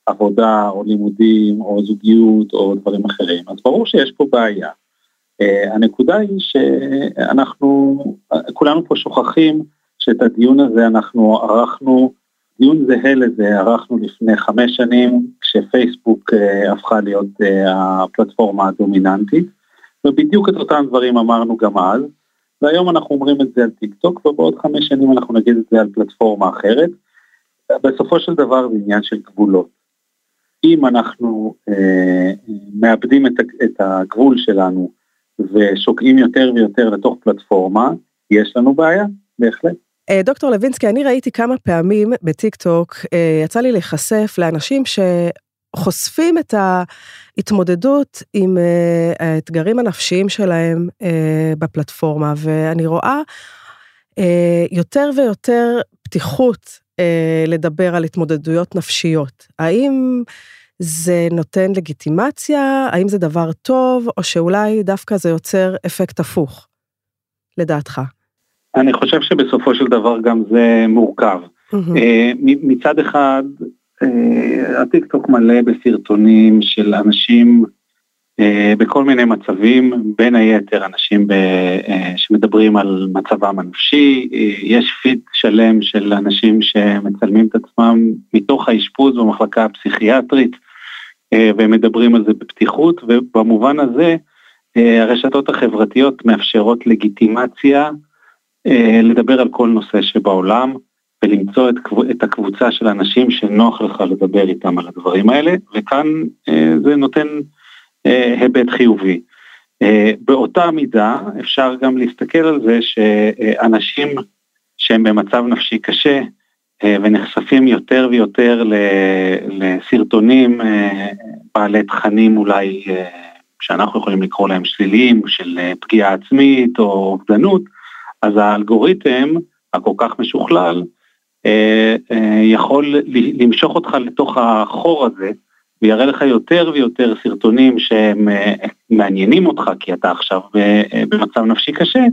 עבודה 0.06 0.68
או 0.68 0.84
לימודים 0.84 1.60
או 1.60 1.84
זוגיות 1.84 2.52
או 2.52 2.74
דברים 2.74 3.04
אחרים, 3.04 3.44
אז 3.48 3.56
ברור 3.64 3.86
שיש 3.86 4.12
פה 4.16 4.26
בעיה. 4.30 4.68
Uh, 5.42 5.74
הנקודה 5.74 6.16
היא 6.16 6.38
שאנחנו, 6.38 7.98
כולנו 8.52 8.84
פה 8.84 8.96
שוכחים 8.96 9.62
שאת 10.04 10.22
הדיון 10.22 10.60
הזה 10.60 10.86
אנחנו 10.86 11.36
ערכנו, 11.36 12.12
דיון 12.60 12.86
זהה 12.86 13.14
לזה 13.14 13.58
ערכנו 13.58 13.98
לפני 13.98 14.36
חמש 14.36 14.76
שנים, 14.76 15.26
כשפייסבוק 15.40 16.32
uh, 16.32 16.72
הפכה 16.72 17.00
להיות 17.00 17.26
uh, 17.42 17.46
הפלטפורמה 17.68 18.68
הדומיננטית, 18.68 19.46
ובדיוק 20.06 20.48
את 20.48 20.54
אותם 20.54 20.84
דברים 20.88 21.16
אמרנו 21.16 21.56
גם 21.56 21.78
אז, 21.78 22.02
והיום 22.62 22.90
אנחנו 22.90 23.14
אומרים 23.14 23.40
את 23.40 23.48
זה 23.56 23.62
על 23.62 23.70
טיק 23.70 23.94
טוק, 23.94 24.26
ובעוד 24.26 24.58
חמש 24.58 24.88
שנים 24.88 25.12
אנחנו 25.12 25.34
נגיד 25.34 25.56
את 25.56 25.64
זה 25.70 25.80
על 25.80 25.88
פלטפורמה 25.94 26.48
אחרת. 26.48 26.90
בסופו 27.82 28.20
של 28.20 28.34
דבר 28.34 28.68
זה 28.68 28.76
עניין 28.76 29.02
של 29.02 29.16
גבולות. 29.16 29.68
אם 30.64 30.86
אנחנו 30.86 31.54
אה, 31.68 32.32
מאבדים 32.80 33.26
את, 33.26 33.32
את 33.64 33.80
הגבול 33.80 34.38
שלנו 34.38 34.90
ושוקעים 35.38 36.18
יותר 36.18 36.52
ויותר 36.54 36.90
לתוך 36.90 37.18
פלטפורמה, 37.20 37.90
יש 38.30 38.52
לנו 38.56 38.74
בעיה, 38.74 39.04
בהחלט. 39.38 39.83
דוקטור 40.24 40.50
לוינסקי, 40.50 40.88
אני 40.88 41.04
ראיתי 41.04 41.30
כמה 41.30 41.54
פעמים 41.58 42.12
בטיק 42.22 42.54
טוק, 42.54 42.96
יצא 43.44 43.60
לי 43.60 43.72
להיחשף 43.72 44.34
לאנשים 44.38 44.82
שחושפים 45.76 46.38
את 46.38 46.54
ההתמודדות 47.36 48.22
עם 48.32 48.58
האתגרים 49.18 49.78
הנפשיים 49.78 50.28
שלהם 50.28 50.88
בפלטפורמה, 51.58 52.34
ואני 52.36 52.86
רואה 52.86 53.20
יותר 54.70 55.10
ויותר 55.16 55.80
פתיחות 56.02 56.78
לדבר 57.46 57.96
על 57.96 58.04
התמודדויות 58.04 58.74
נפשיות. 58.74 59.46
האם 59.58 60.22
זה 60.78 61.28
נותן 61.30 61.72
לגיטימציה? 61.76 62.88
האם 62.92 63.08
זה 63.08 63.18
דבר 63.18 63.52
טוב, 63.52 64.06
או 64.16 64.22
שאולי 64.22 64.82
דווקא 64.82 65.16
זה 65.16 65.28
יוצר 65.28 65.74
אפקט 65.86 66.20
הפוך, 66.20 66.68
לדעתך? 67.58 68.00
אני 68.76 68.92
חושב 68.92 69.20
שבסופו 69.20 69.74
של 69.74 69.86
דבר 69.86 70.18
גם 70.20 70.42
זה 70.50 70.86
מורכב. 70.88 71.40
Mm-hmm. 71.74 71.98
מצד 72.42 72.98
אחד, 72.98 73.42
אה, 74.02 74.82
הטיקטוק 74.82 75.28
מלא 75.28 75.62
בסרטונים 75.62 76.62
של 76.62 76.94
אנשים 76.94 77.64
אה, 78.40 78.74
בכל 78.78 79.04
מיני 79.04 79.24
מצבים, 79.24 80.12
בין 80.18 80.34
היתר 80.34 80.86
אנשים 80.86 81.26
ב, 81.26 81.34
שמדברים 82.16 82.76
על 82.76 83.08
מצבם 83.12 83.58
הנפשי, 83.58 84.28
יש 84.62 84.92
פיד 85.02 85.20
שלם 85.32 85.82
של 85.82 86.12
אנשים 86.12 86.62
שמצלמים 86.62 87.46
את 87.46 87.54
עצמם 87.54 87.98
מתוך 88.34 88.68
האשפוז 88.68 89.16
במחלקה 89.16 89.64
הפסיכיאטרית, 89.64 90.56
והם 91.56 91.70
מדברים 91.70 92.14
על 92.14 92.24
זה 92.26 92.32
בפתיחות, 92.32 93.00
ובמובן 93.08 93.80
הזה 93.80 94.16
הרשתות 94.76 95.48
החברתיות 95.48 96.24
מאפשרות 96.24 96.86
לגיטימציה 96.86 97.84
אה, 97.84 97.90
לדבר 99.02 99.40
על 99.40 99.48
כל 99.48 99.68
נושא 99.68 100.02
שבעולם 100.02 100.74
ולמצוא 101.24 101.70
את, 101.70 101.74
את 102.10 102.22
הקבוצה 102.22 102.72
של 102.72 102.88
אנשים 102.88 103.30
שנוח 103.30 103.80
לך 103.80 104.00
לדבר 104.00 104.48
איתם 104.48 104.78
על 104.78 104.88
הדברים 104.88 105.30
האלה, 105.30 105.54
וכאן 105.74 106.06
אה, 106.48 106.74
זה 106.84 106.96
נותן 106.96 107.26
אה, 108.06 108.34
היבט 108.40 108.70
חיובי. 108.70 109.20
באותה 110.20 110.70
מידה 110.70 111.18
אפשר 111.40 111.74
גם 111.82 111.98
להסתכל 111.98 112.38
על 112.38 112.60
זה 112.66 112.78
שאנשים 112.80 114.08
שהם 114.76 115.02
במצב 115.02 115.44
נפשי 115.48 115.78
קשה 115.78 116.22
ונחשפים 116.84 117.68
יותר 117.68 118.08
ויותר 118.10 118.64
לסרטונים 119.48 120.60
בעלי 121.54 121.82
תכנים 121.82 122.36
אולי 122.36 122.84
שאנחנו 123.60 124.00
יכולים 124.00 124.22
לקרוא 124.22 124.48
להם 124.48 124.64
שליליים 124.64 125.22
של 125.26 125.58
פגיעה 125.80 126.12
עצמית 126.12 126.78
או 126.78 126.84
אובדנות, 126.84 127.62
אז 128.24 128.36
האלגוריתם 128.36 129.28
הכל 129.72 129.92
כך 129.96 130.18
משוכלל 130.18 130.82
אה, 131.46 131.96
אה, 132.12 132.40
יכול 132.42 132.94
למשוך 133.38 133.74
אותך 133.74 133.94
לתוך 133.94 134.38
החור 134.38 135.06
הזה 135.06 135.30
ויראה 135.82 136.06
לך 136.06 136.22
יותר 136.22 136.70
ויותר 136.74 137.14
סרטונים 137.22 137.78
שהם 137.78 138.28
אה, 138.28 138.54
מעניינים 138.90 139.46
אותך 139.46 139.70
כי 139.80 139.92
אתה 139.92 140.10
עכשיו 140.10 140.40
במצב 141.08 141.40
נפשי 141.40 141.72
קשה 141.72 142.04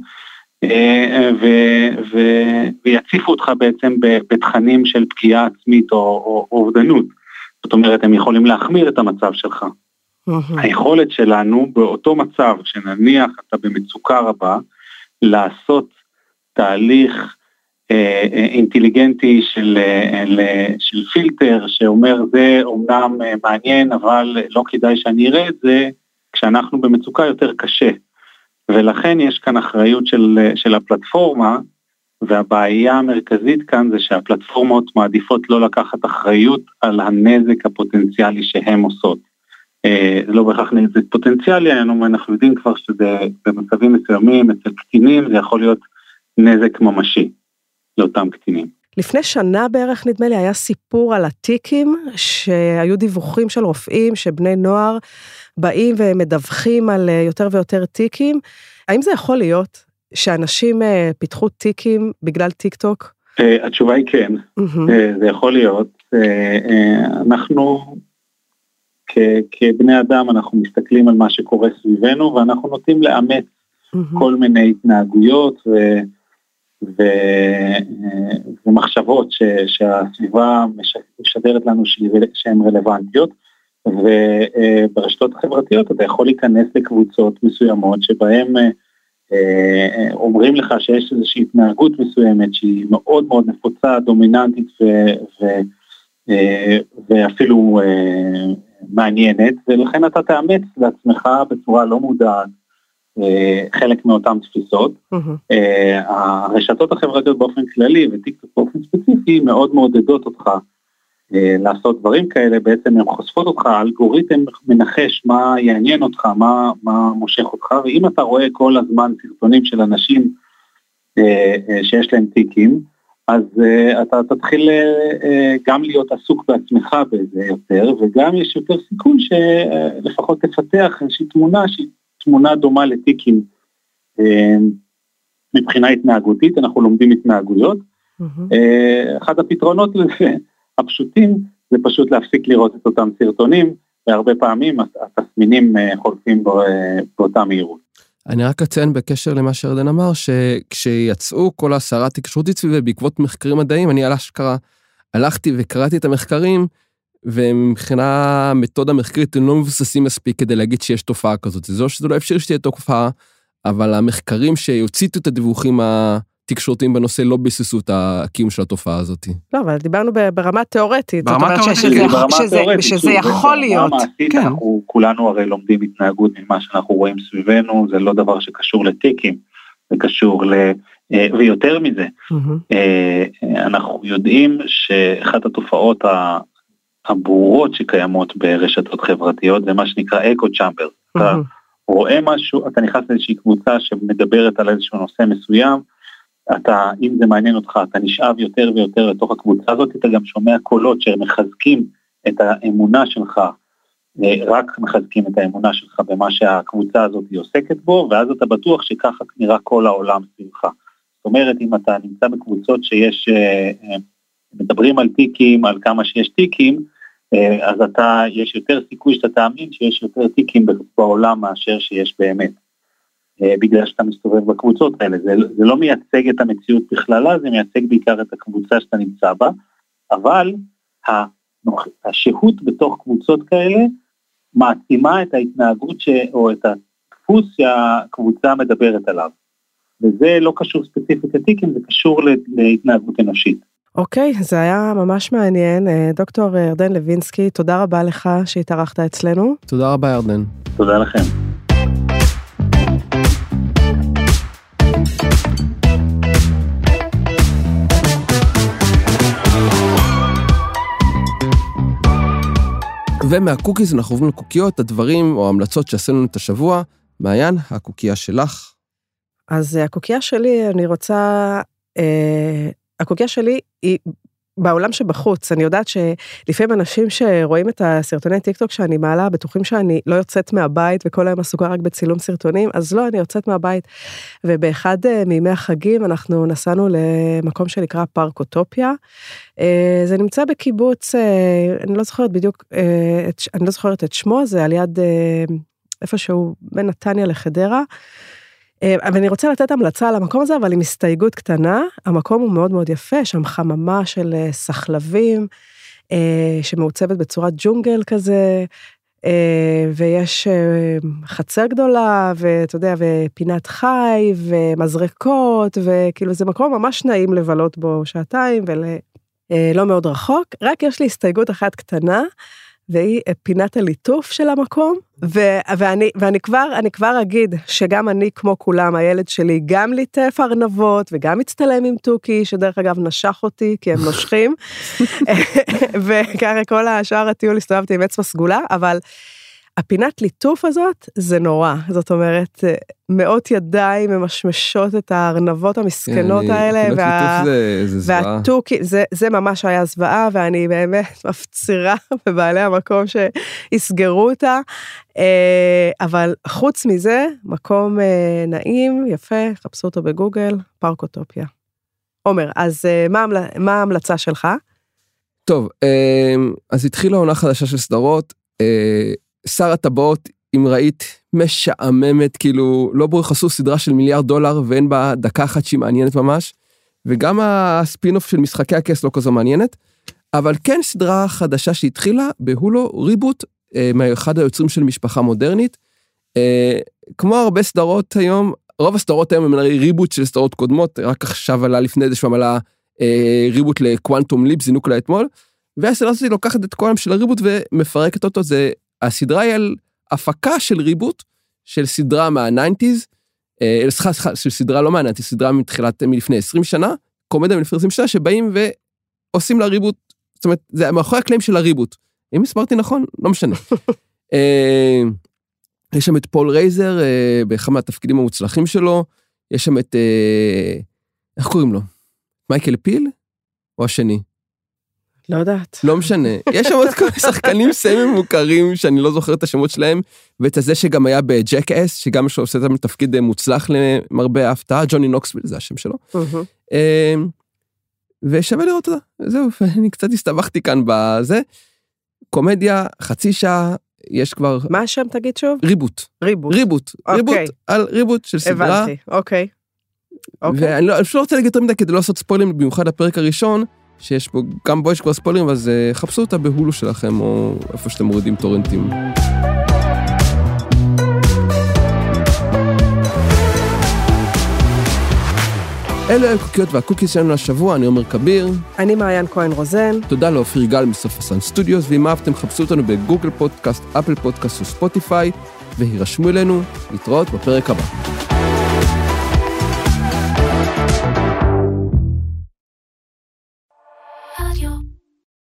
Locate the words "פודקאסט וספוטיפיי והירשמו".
474.16-476.30